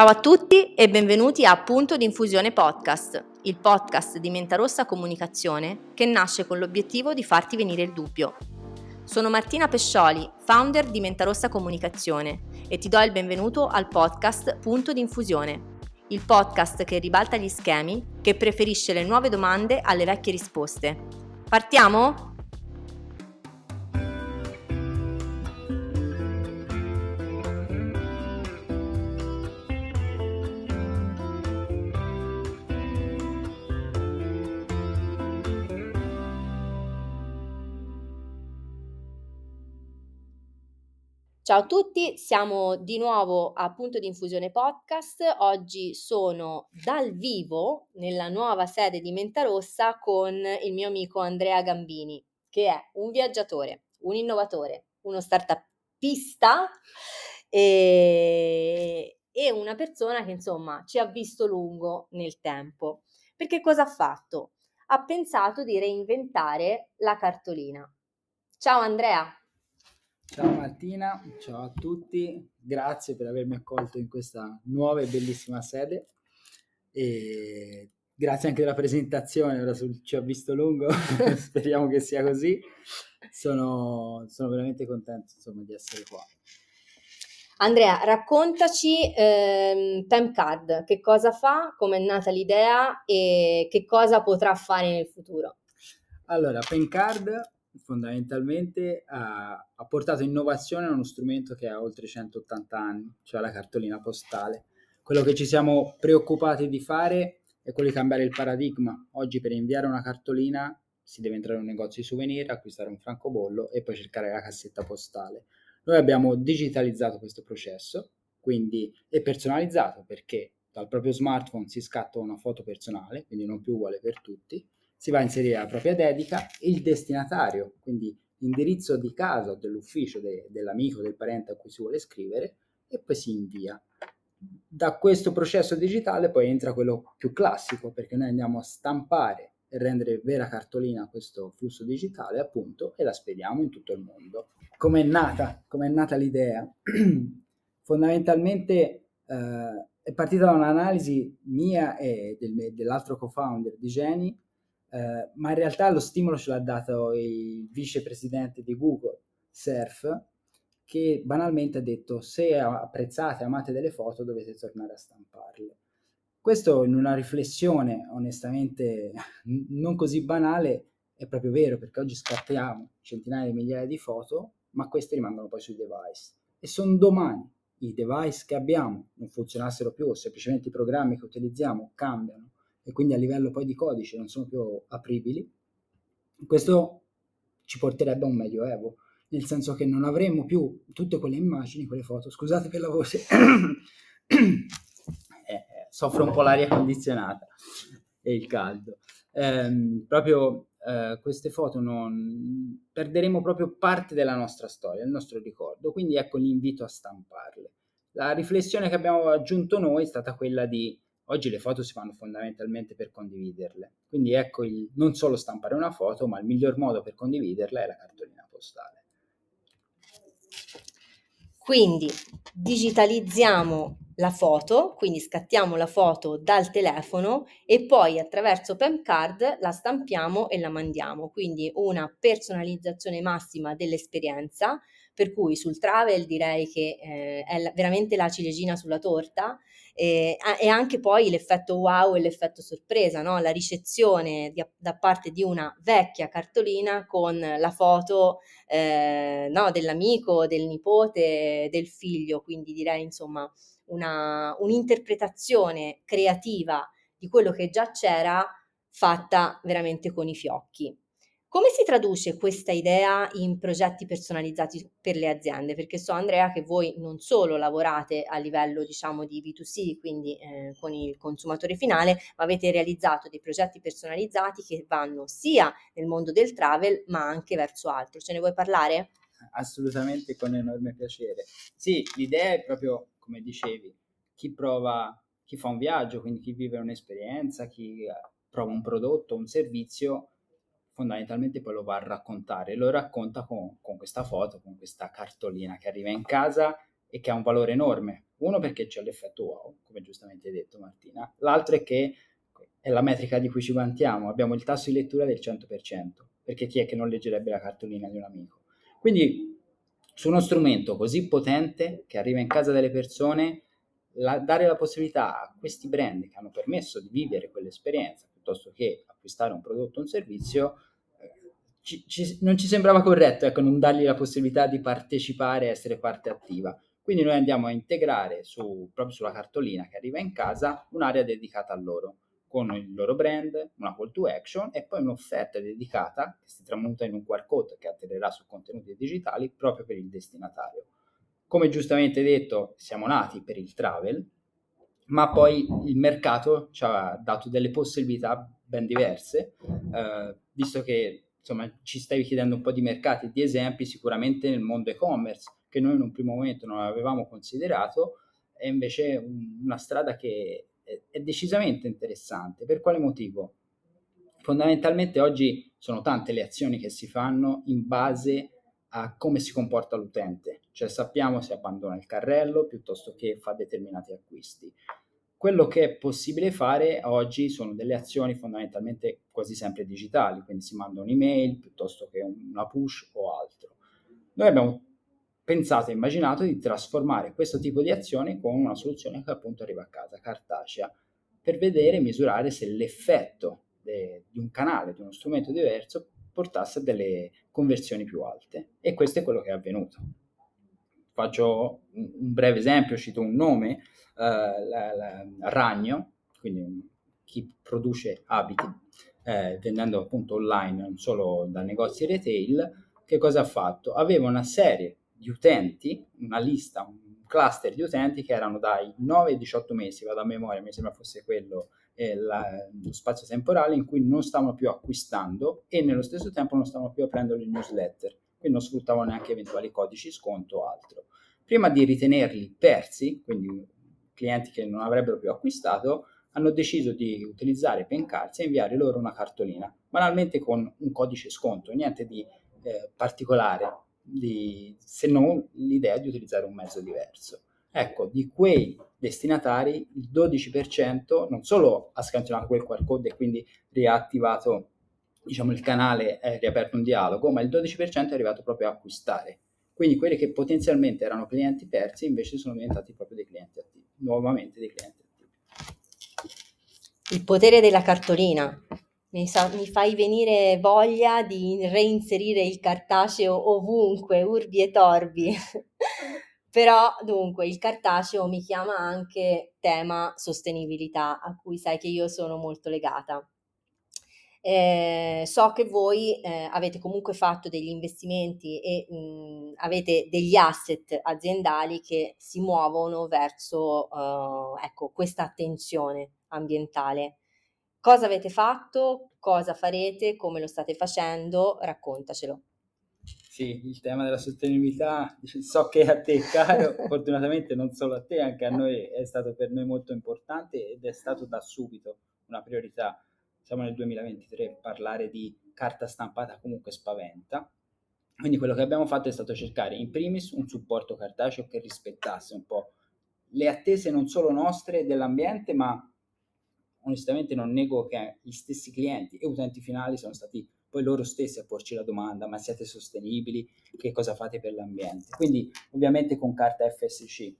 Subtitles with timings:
[0.00, 5.90] Ciao a tutti e benvenuti a Punto di Infusione Podcast, il podcast di Mentarossa Comunicazione
[5.92, 8.34] che nasce con l'obiettivo di farti venire il dubbio.
[9.04, 14.94] Sono Martina Pescioli, founder di Mentarossa Comunicazione e ti do il benvenuto al podcast Punto
[14.94, 15.76] di Infusione,
[16.08, 20.98] il podcast che ribalta gli schemi, che preferisce le nuove domande alle vecchie risposte.
[21.46, 22.29] Partiamo?
[41.50, 45.20] Ciao a tutti, siamo di nuovo a Punto di Infusione Podcast.
[45.38, 52.24] Oggi sono dal vivo nella nuova sede di Mentarossa con il mio amico Andrea Gambini,
[52.48, 56.70] che è un viaggiatore, un innovatore, uno startupista
[57.48, 63.02] e, e una persona che insomma ci ha visto lungo nel tempo.
[63.34, 64.52] Perché cosa ha fatto?
[64.86, 67.92] Ha pensato di reinventare la cartolina.
[68.56, 69.34] Ciao Andrea!
[70.32, 76.06] Ciao Martina, ciao a tutti, grazie per avermi accolto in questa nuova e bellissima sede.
[76.92, 80.86] E grazie anche della presentazione, ora ci ho visto lungo,
[81.34, 82.60] speriamo che sia così,
[83.28, 86.24] sono, sono veramente contento insomma, di essere qua.
[87.56, 93.02] Andrea, raccontaci ehm, Timecard, che cosa fa, come è nata l'idea?
[93.04, 95.56] E che cosa potrà fare nel futuro.
[96.26, 103.14] Allora, Pencard fondamentalmente ha, ha, portato innovazione a uno strumento che ha oltre 180 anni,
[103.22, 104.66] cioè la cartolina postale.
[105.02, 109.08] Quello che ci siamo preoccupati di fare è quello di cambiare il paradigma.
[109.12, 112.98] Oggi per inviare una cartolina si deve entrare in un negozio di souvenir, acquistare un
[112.98, 115.46] francobollo e poi cercare la cassetta postale.
[115.84, 122.36] Noi abbiamo digitalizzato questo processo, quindi è personalizzato perché dal proprio smartphone si scatta una
[122.36, 124.64] foto personale, quindi non più uguale per tutti,
[125.00, 130.46] si va a inserire la propria dedica, il destinatario, quindi l'indirizzo di casa dell'ufficio de,
[130.50, 132.56] dell'amico, del parente a cui si vuole scrivere
[132.86, 133.82] e poi si invia.
[134.36, 139.78] Da questo processo digitale poi entra quello più classico perché noi andiamo a stampare e
[139.78, 144.48] rendere vera cartolina questo flusso digitale appunto e la spediamo in tutto il mondo.
[144.76, 145.64] Come è nata?
[145.66, 146.70] Come è nata l'idea?
[147.80, 154.48] Fondamentalmente eh, è partita da un'analisi mia e del, dell'altro co-founder di Geni
[154.90, 159.20] eh, ma in realtà lo stimolo ce l'ha dato il vicepresidente di Google,
[159.50, 160.24] Surf,
[160.84, 165.76] che banalmente ha detto se apprezzate, amate delle foto dovete tornare a stamparle.
[166.40, 169.12] Questo in una riflessione onestamente
[169.44, 174.88] non così banale è proprio vero perché oggi scattiamo centinaia di migliaia di foto, ma
[174.88, 180.08] queste rimangono poi sui device e sono domani i device che abbiamo non funzionassero più
[180.08, 182.50] o semplicemente i programmi che utilizziamo cambiano
[182.90, 185.48] e quindi a livello poi di codice non sono più apribili,
[186.46, 187.04] questo
[187.64, 188.96] ci porterebbe a un medioevo,
[189.28, 193.20] nel senso che non avremmo più tutte quelle immagini, quelle foto, scusate per la voce,
[194.26, 194.44] eh,
[195.88, 197.46] soffro un po' l'aria condizionata
[198.20, 198.98] e il caldo.
[199.32, 205.92] Eh, proprio eh, queste foto non perderemo proprio parte della nostra storia, il nostro ricordo,
[205.92, 207.72] quindi ecco l'invito a stamparle.
[208.14, 212.12] La riflessione che abbiamo aggiunto noi è stata quella di Oggi le foto si fanno
[212.12, 217.02] fondamentalmente per condividerle, quindi ecco il, non solo stampare una foto, ma il miglior modo
[217.02, 219.04] per condividerla è la cartolina postale.
[221.56, 222.08] Quindi
[222.52, 230.48] digitalizziamo la foto, quindi scattiamo la foto dal telefono e poi attraverso PemCard la stampiamo
[230.48, 234.80] e la mandiamo, quindi una personalizzazione massima dell'esperienza,
[235.20, 239.58] per cui sul travel direi che eh, è veramente la ciliegina sulla torta
[239.92, 243.38] e, e, anche poi l'effetto wow e l'effetto sorpresa, no?
[243.38, 250.46] la ricezione di, da parte di una vecchia cartolina con la foto eh, no, dell'amico,
[250.46, 253.46] del nipote, del figlio, quindi direi insomma
[253.88, 256.82] una, un'interpretazione creativa
[257.18, 258.42] di quello che già c'era
[258.88, 260.98] fatta veramente con i fiocchi.
[261.50, 265.74] Come si traduce questa idea in progetti personalizzati per le aziende?
[265.74, 270.76] Perché so Andrea che voi non solo lavorate a livello diciamo di B2C, quindi eh,
[270.78, 276.30] con il consumatore finale, ma avete realizzato dei progetti personalizzati che vanno sia nel mondo
[276.30, 278.20] del travel ma anche verso altro.
[278.20, 279.10] Ce ne vuoi parlare?
[279.54, 281.46] Assolutamente con enorme piacere.
[281.74, 283.92] Sì, l'idea è proprio come dicevi,
[284.36, 288.06] chi prova, chi fa un viaggio, quindi chi vive un'esperienza, chi
[288.48, 290.29] prova un prodotto, un servizio,
[291.00, 295.78] fondamentalmente poi lo va a raccontare, lo racconta con, con questa foto, con questa cartolina
[295.78, 296.76] che arriva in casa
[297.08, 300.78] e che ha un valore enorme, Uno perché c'è l'effetto wow, come giustamente hai detto
[300.78, 302.14] Martina, l'altro è che
[302.80, 305.66] è la metrica di cui ci vantiamo, abbiamo il tasso di lettura del 100%,
[306.42, 308.60] perché chi è che non leggerebbe la cartolina di un amico?
[309.00, 309.58] Quindi
[310.14, 313.62] su uno strumento così potente che arriva in casa delle persone,
[314.14, 319.04] la, dare la possibilità a questi brand che hanno permesso di vivere quell'esperienza piuttosto che
[319.06, 320.76] acquistare un prodotto o un servizio,
[321.82, 325.98] ci, ci, non ci sembrava corretto ecco, non dargli la possibilità di partecipare e essere
[325.98, 326.76] parte attiva.
[327.02, 331.72] Quindi noi andiamo a integrare su, proprio sulla cartolina che arriva in casa un'area dedicata
[331.72, 332.16] a loro,
[332.46, 337.04] con il loro brand, una call to action e poi un'offerta dedicata che si tramuta
[337.04, 340.84] in un QR code che atterrerà su contenuti digitali proprio per il destinatario.
[341.46, 344.24] Come giustamente detto, siamo nati per il travel,
[345.06, 349.54] ma poi il mercato ci ha dato delle possibilità ben diverse,
[349.92, 354.60] eh, visto che insomma, ci stavi chiedendo un po' di mercati di esempi, sicuramente nel
[354.60, 358.18] mondo e-commerce, che noi in un primo momento non avevamo considerato,
[358.52, 359.16] è invece
[359.62, 362.64] una strada che è, è decisamente interessante.
[362.64, 363.54] Per quale motivo?
[364.42, 368.50] Fondamentalmente oggi sono tante le azioni che si fanno in base
[368.92, 374.12] a come si comporta l'utente, cioè sappiamo se abbandona il carrello piuttosto che fa determinati
[374.12, 374.72] acquisti.
[375.40, 380.76] Quello che è possibile fare oggi sono delle azioni fondamentalmente quasi sempre digitali, quindi si
[380.76, 383.76] manda un'email piuttosto che una push o altro.
[384.34, 384.84] Noi abbiamo
[385.42, 389.80] pensato e immaginato di trasformare questo tipo di azione con una soluzione che appunto arriva
[389.80, 390.94] a casa, cartacea,
[391.40, 396.80] per vedere e misurare se l'effetto de, di un canale, di uno strumento diverso, portasse
[396.80, 398.72] a delle conversioni più alte.
[398.82, 400.19] E questo è quello che è avvenuto.
[401.20, 403.82] Faccio un, breve esempio, cito un nome, eh,
[404.14, 406.88] la, la, Ragno, quindi
[407.24, 408.64] chi produce abiti,
[409.24, 413.92] eh, vendendo appunto online, non solo da negozi retail, che cosa ha fatto?
[413.92, 419.32] Aveva una serie di utenti, una lista, un cluster di utenti che erano dai 9
[419.32, 422.42] ai 18 mesi, vado a memoria, mi sembra fosse quello eh, la,
[422.82, 426.90] lo spazio temporale in cui non stavano più acquistando e nello stesso tempo non stavano
[426.90, 431.04] più aprendo le newsletter, quindi non sfruttavano neanche eventuali codici sconto o altro.
[431.44, 433.66] Prima di ritenerli persi, quindi
[434.14, 439.12] clienti che non avrebbero più acquistato, hanno deciso di utilizzare Pencards e inviare loro una
[439.12, 442.24] cartolina, banalmente con un codice sconto, niente di
[442.62, 447.42] eh, particolare, di, se non l'idea di utilizzare un mezzo diverso.
[447.70, 453.46] Ecco, di quei destinatari il 12% non solo ha scansionato quel QR code e quindi
[453.70, 454.70] riattivato
[455.22, 459.40] diciamo, il canale, è riaperto un dialogo, ma il 12% è arrivato proprio a acquistare.
[459.72, 464.60] Quindi quelli che potenzialmente erano clienti persi invece sono diventati proprio dei clienti attivi nuovamente
[464.60, 465.30] dei clienti attivi.
[467.12, 468.66] Il potere della cartolina.
[469.12, 475.34] Mi, sa, mi, fai venire voglia di reinserire il cartaceo ovunque, urbi e torbi.
[476.48, 482.36] Però dunque il cartaceo mi chiama anche tema sostenibilità, a cui sai che io sono
[482.36, 483.28] molto legata.
[484.42, 490.98] Eh, so che voi eh, avete comunque fatto degli investimenti e mh, avete degli asset
[491.02, 497.18] aziendali che si muovono verso uh, ecco, questa attenzione ambientale.
[497.80, 499.10] Cosa avete fatto?
[499.18, 500.16] Cosa farete?
[500.16, 501.58] Come lo state facendo?
[501.60, 502.42] Raccontacelo.
[503.02, 508.02] Sì, il tema della sostenibilità so che è a te caro, fortunatamente non solo a
[508.02, 511.98] te, anche a noi è stato per noi molto importante ed è stato da subito
[512.26, 513.02] una priorità
[513.50, 517.50] siamo nel 2023, parlare di carta stampata comunque spaventa.
[518.14, 522.32] Quindi quello che abbiamo fatto è stato cercare in primis un supporto cartaceo che rispettasse
[522.34, 522.74] un po'
[523.30, 525.76] le attese non solo nostre dell'ambiente, ma
[526.82, 531.40] onestamente non nego che gli stessi clienti e utenti finali sono stati poi loro stessi
[531.40, 533.50] a porci la domanda, ma siete sostenibili?
[533.76, 535.06] Che cosa fate per l'ambiente?
[535.16, 537.34] Quindi ovviamente con carta FSC,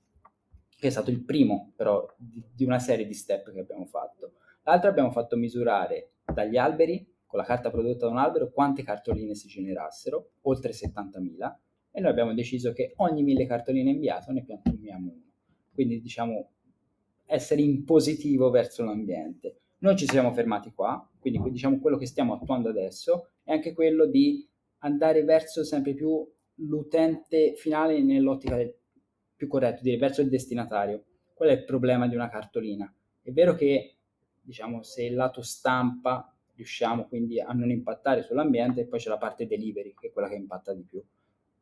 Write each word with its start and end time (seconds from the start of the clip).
che 0.77 0.89
è 0.89 0.91
stato 0.91 1.11
il 1.11 1.23
primo 1.23 1.73
però 1.77 2.05
di, 2.19 2.43
di 2.53 2.65
una 2.65 2.81
serie 2.81 3.07
di 3.07 3.15
step 3.15 3.53
che 3.53 3.61
abbiamo 3.61 3.87
fatto. 3.87 4.33
L'altro 4.63 4.91
abbiamo 4.91 5.11
fatto 5.11 5.37
misurare 5.37 6.13
dagli 6.33 6.57
alberi, 6.57 7.07
con 7.27 7.39
la 7.39 7.45
carta 7.45 7.71
prodotta 7.71 8.07
da 8.07 8.13
un 8.13 8.19
albero, 8.19 8.51
quante 8.51 8.83
cartoline 8.83 9.35
si 9.35 9.49
generassero, 9.49 10.33
oltre 10.43 10.73
70.000, 10.73 11.55
e 11.93 12.01
noi 12.01 12.11
abbiamo 12.11 12.35
deciso 12.35 12.73
che 12.73 12.93
ogni 12.97 13.23
1000 13.23 13.47
cartoline 13.47 13.91
inviate 13.91 14.33
ne 14.33 14.45
piantumiamo 14.45 15.11
uno. 15.11 15.33
Quindi 15.73 16.01
diciamo 16.01 16.51
essere 17.27 17.63
in 17.63 17.85
positivo 17.85 18.51
verso 18.51 18.85
l'ambiente. 18.85 19.61
Noi 19.79 19.97
ci 19.97 20.07
siamo 20.07 20.33
fermati 20.33 20.73
qua, 20.73 21.09
quindi 21.19 21.41
diciamo 21.51 21.79
quello 21.79 21.97
che 21.97 22.07
stiamo 22.07 22.35
attuando 22.35 22.69
adesso 22.69 23.31
è 23.45 23.53
anche 23.53 23.73
quello 23.73 24.07
di 24.07 24.47
andare 24.79 25.23
verso 25.25 25.65
sempre 25.65 25.95
più 25.95 26.29
l'utente 26.57 27.55
finale 27.55 28.03
nell'ottica 28.03 28.57
del, 28.57 28.75
più 29.35 29.49
corretto, 29.49 29.83
dire 29.83 29.97
verso 29.97 30.21
il 30.21 30.29
destinatario. 30.29 31.05
Qual 31.33 31.49
è 31.49 31.53
il 31.53 31.65
problema 31.65 32.07
di 32.07 32.15
una 32.15 32.29
cartolina? 32.29 32.93
È 33.23 33.31
vero 33.31 33.55
che 33.55 34.00
diciamo, 34.51 34.83
se 34.83 35.05
il 35.05 35.15
lato 35.15 35.43
stampa 35.43 36.35
riusciamo 36.57 37.07
quindi 37.07 37.41
a 37.41 37.53
non 37.53 37.71
impattare 37.71 38.23
sull'ambiente, 38.23 38.81
e 38.81 38.85
poi 38.87 38.99
c'è 38.99 39.09
la 39.09 39.17
parte 39.17 39.47
delivery, 39.47 39.95
che 39.95 40.09
è 40.09 40.13
quella 40.13 40.29
che 40.29 40.35
impatta 40.35 40.75
di 40.75 40.83
più. 40.83 41.01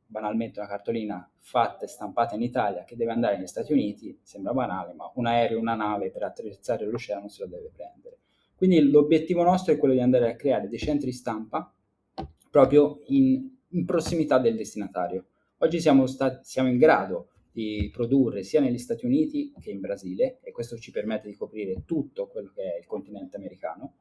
Banalmente 0.06 0.58
una 0.58 0.68
cartolina 0.68 1.30
fatta 1.36 1.84
e 1.84 1.88
stampata 1.88 2.34
in 2.34 2.40
Italia 2.42 2.84
che 2.84 2.96
deve 2.96 3.12
andare 3.12 3.36
negli 3.36 3.46
Stati 3.46 3.72
Uniti, 3.72 4.18
sembra 4.22 4.54
banale, 4.54 4.94
ma 4.94 5.10
un 5.16 5.26
aereo, 5.26 5.60
una 5.60 5.74
nave 5.74 6.10
per 6.10 6.22
attraversare 6.22 6.86
l'oceano 6.86 7.28
se 7.28 7.42
la 7.42 7.48
deve 7.50 7.70
prendere. 7.70 8.16
Quindi 8.56 8.80
l'obiettivo 8.90 9.42
nostro 9.42 9.74
è 9.74 9.76
quello 9.76 9.92
di 9.92 10.00
andare 10.00 10.30
a 10.30 10.34
creare 10.34 10.66
dei 10.66 10.78
centri 10.78 11.12
stampa 11.12 11.70
proprio 12.50 13.02
in, 13.08 13.48
in 13.68 13.84
prossimità 13.84 14.38
del 14.38 14.56
destinatario. 14.56 15.26
Oggi 15.58 15.78
siamo, 15.78 16.06
stati, 16.06 16.42
siamo 16.44 16.70
in 16.70 16.78
grado 16.78 17.28
di 17.58 17.90
produrre 17.92 18.44
sia 18.44 18.60
negli 18.60 18.78
Stati 18.78 19.04
Uniti 19.04 19.52
che 19.58 19.72
in 19.72 19.80
Brasile 19.80 20.38
e 20.42 20.52
questo 20.52 20.76
ci 20.76 20.92
permette 20.92 21.26
di 21.26 21.34
coprire 21.34 21.82
tutto 21.84 22.28
quello 22.28 22.52
che 22.54 22.62
è 22.62 22.78
il 22.78 22.86
continente 22.86 23.36
americano, 23.36 23.94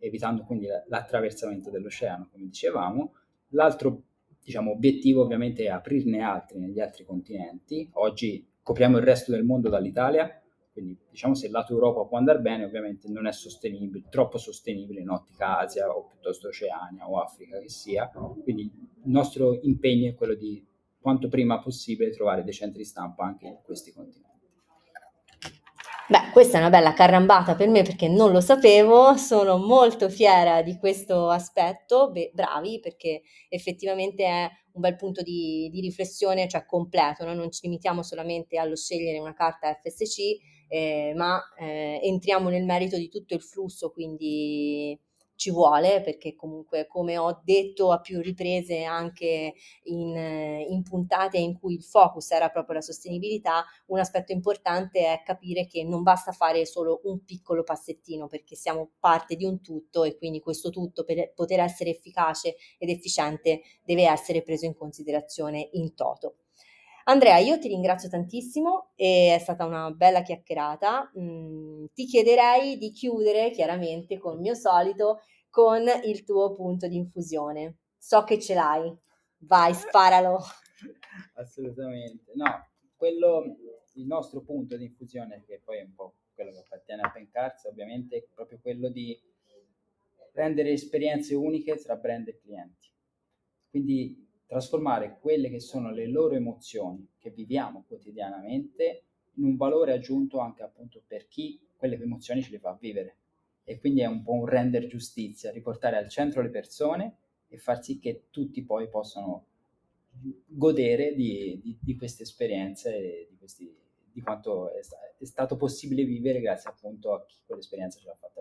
evitando 0.00 0.42
quindi 0.42 0.66
l'attraversamento 0.88 1.70
dell'oceano, 1.70 2.28
come 2.32 2.46
dicevamo. 2.46 3.14
L'altro 3.50 4.02
diciamo, 4.42 4.72
obiettivo 4.72 5.22
ovviamente 5.22 5.62
è 5.62 5.68
aprirne 5.68 6.22
altri 6.22 6.58
negli 6.58 6.80
altri 6.80 7.04
continenti. 7.04 7.88
Oggi 7.92 8.44
copriamo 8.60 8.98
il 8.98 9.04
resto 9.04 9.30
del 9.30 9.44
mondo 9.44 9.68
dall'Italia, 9.68 10.42
quindi 10.72 10.98
diciamo 11.08 11.34
se 11.34 11.46
il 11.46 11.52
lato 11.52 11.72
Europa 11.72 12.04
può 12.06 12.18
andare 12.18 12.40
bene, 12.40 12.64
ovviamente 12.64 13.08
non 13.08 13.28
è 13.28 13.32
sostenibile, 13.32 14.06
troppo 14.10 14.38
sostenibile 14.38 15.02
in 15.02 15.10
ottica 15.10 15.60
Asia 15.60 15.88
o 15.88 16.08
piuttosto 16.08 16.48
Oceania 16.48 17.08
o 17.08 17.20
Africa 17.20 17.60
che 17.60 17.68
sia. 17.68 18.10
Quindi 18.42 18.62
il 18.62 19.10
nostro 19.10 19.56
impegno 19.62 20.10
è 20.10 20.14
quello 20.14 20.34
di 20.34 20.60
quanto 21.04 21.28
prima 21.28 21.60
possibile 21.60 22.10
trovare 22.12 22.44
dei 22.44 22.54
centri 22.54 22.82
stampa 22.82 23.24
anche 23.24 23.46
in 23.46 23.58
questi 23.62 23.92
continenti. 23.92 24.32
Beh, 26.08 26.30
questa 26.32 26.56
è 26.56 26.60
una 26.60 26.70
bella 26.70 26.94
carrambata 26.94 27.54
per 27.54 27.68
me 27.68 27.82
perché 27.82 28.08
non 28.08 28.32
lo 28.32 28.40
sapevo, 28.40 29.14
sono 29.18 29.58
molto 29.58 30.08
fiera 30.08 30.62
di 30.62 30.78
questo 30.78 31.28
aspetto, 31.28 32.10
Beh, 32.10 32.30
bravi 32.32 32.80
perché 32.80 33.20
effettivamente 33.50 34.24
è 34.24 34.48
un 34.72 34.80
bel 34.80 34.96
punto 34.96 35.20
di, 35.20 35.68
di 35.70 35.82
riflessione, 35.82 36.48
cioè 36.48 36.64
completo, 36.64 37.26
no? 37.26 37.34
non 37.34 37.52
ci 37.52 37.60
limitiamo 37.64 38.02
solamente 38.02 38.56
allo 38.56 38.74
scegliere 38.74 39.18
una 39.18 39.34
carta 39.34 39.74
FSC, 39.74 40.18
eh, 40.68 41.12
ma 41.14 41.38
eh, 41.58 42.00
entriamo 42.02 42.48
nel 42.48 42.64
merito 42.64 42.96
di 42.96 43.10
tutto 43.10 43.34
il 43.34 43.42
flusso, 43.42 43.90
quindi 43.90 44.98
ci 45.36 45.50
vuole 45.50 46.00
perché 46.00 46.34
comunque 46.34 46.86
come 46.86 47.18
ho 47.18 47.40
detto 47.42 47.90
a 47.90 48.00
più 48.00 48.20
riprese 48.20 48.84
anche 48.84 49.54
in, 49.84 50.16
in, 50.68 50.82
puntate 50.82 51.38
in 51.38 51.58
cui 51.58 51.74
il 51.74 51.82
focus 51.82 52.30
era 52.30 52.48
proprio 52.50 52.76
la 52.76 52.80
sostenibilità, 52.80 53.64
un 53.86 53.98
aspetto 53.98 54.32
importante 54.32 55.00
è 55.00 55.22
capire 55.24 55.66
che 55.66 55.84
non 55.84 56.02
basta 56.02 56.32
fare 56.32 56.64
solo 56.66 57.00
un 57.04 57.24
piccolo 57.24 57.62
passettino 57.62 58.26
perché 58.26 58.56
siamo 58.56 58.90
parte 58.98 59.36
di 59.36 59.44
un 59.44 59.60
tutto 59.60 60.04
e 60.04 60.16
quindi 60.16 60.40
questo 60.40 60.70
tutto 60.70 61.04
per 61.04 61.32
poter 61.34 61.60
essere 61.60 61.90
efficace 61.90 62.56
ed 62.78 62.88
efficiente 62.88 63.62
deve 63.84 64.04
essere 64.08 64.42
preso 64.42 64.66
in 64.66 64.74
considerazione 64.74 65.68
in 65.72 65.94
toto. 65.94 66.43
Andrea, 67.06 67.36
io 67.38 67.58
ti 67.58 67.68
ringrazio 67.68 68.08
tantissimo, 68.08 68.92
è 68.94 69.36
stata 69.38 69.66
una 69.66 69.90
bella 69.90 70.22
chiacchierata. 70.22 71.12
Mm, 71.18 71.86
ti 71.92 72.06
chiederei 72.06 72.78
di 72.78 72.90
chiudere 72.92 73.50
chiaramente 73.50 74.18
con 74.18 74.34
il 74.34 74.40
mio 74.40 74.54
solito 74.54 75.20
con 75.50 75.84
il 76.04 76.24
tuo 76.24 76.52
punto 76.52 76.88
di 76.88 76.96
infusione. 76.96 77.76
So 77.96 78.24
che 78.24 78.40
ce 78.40 78.54
l'hai, 78.54 78.92
vai, 79.38 79.72
sparalo. 79.72 80.40
Assolutamente, 81.34 82.32
no, 82.34 82.68
quello, 82.96 83.56
il 83.94 84.06
nostro 84.06 84.40
punto 84.40 84.76
di 84.76 84.86
infusione, 84.86 85.44
che 85.46 85.60
poi 85.64 85.78
è 85.78 85.82
un 85.82 85.94
po' 85.94 86.14
quello 86.34 86.50
che 86.50 86.58
appartiene 86.58 87.02
a 87.02 87.10
Pencarz, 87.10 87.64
ovviamente 87.66 88.16
è 88.16 88.26
proprio 88.34 88.58
quello 88.60 88.88
di 88.88 89.16
rendere 90.32 90.70
esperienze 90.70 91.34
uniche 91.34 91.76
tra 91.76 91.96
brand 91.96 92.28
e 92.28 92.38
clienti. 92.40 92.88
Quindi 93.70 94.23
trasformare 94.46 95.18
quelle 95.20 95.50
che 95.50 95.60
sono 95.60 95.90
le 95.90 96.06
loro 96.06 96.34
emozioni 96.34 97.06
che 97.18 97.30
viviamo 97.30 97.84
quotidianamente 97.86 99.02
in 99.34 99.44
un 99.44 99.56
valore 99.56 99.92
aggiunto 99.92 100.38
anche 100.38 100.62
appunto 100.62 101.02
per 101.06 101.26
chi 101.28 101.58
quelle 101.76 102.00
emozioni 102.00 102.42
ce 102.42 102.50
le 102.50 102.58
fa 102.58 102.76
vivere. 102.78 103.16
E 103.64 103.78
quindi 103.78 104.00
è 104.00 104.06
un 104.06 104.22
po' 104.22 104.32
un 104.32 104.46
render 104.46 104.86
giustizia, 104.86 105.50
riportare 105.50 105.96
al 105.96 106.08
centro 106.08 106.42
le 106.42 106.50
persone 106.50 107.16
e 107.48 107.56
far 107.56 107.82
sì 107.82 107.98
che 107.98 108.24
tutti 108.30 108.62
poi 108.62 108.88
possano 108.88 109.46
godere 110.46 111.14
di, 111.14 111.60
di, 111.62 111.78
di 111.80 111.96
queste 111.96 112.22
esperienze 112.22 112.94
e 112.94 113.26
di, 113.30 113.36
questi, 113.36 113.74
di 114.12 114.20
quanto 114.20 114.72
è, 114.72 114.82
sta- 114.82 114.98
è, 115.16 115.24
stato 115.24 115.56
possibile 115.56 116.04
vivere 116.04 116.40
grazie 116.40 116.70
appunto 116.70 117.12
a 117.12 117.24
chi 117.24 117.36
quell'esperienza 117.44 117.98
ce 117.98 118.06
l'ha 118.06 118.14
fatta. 118.14 118.33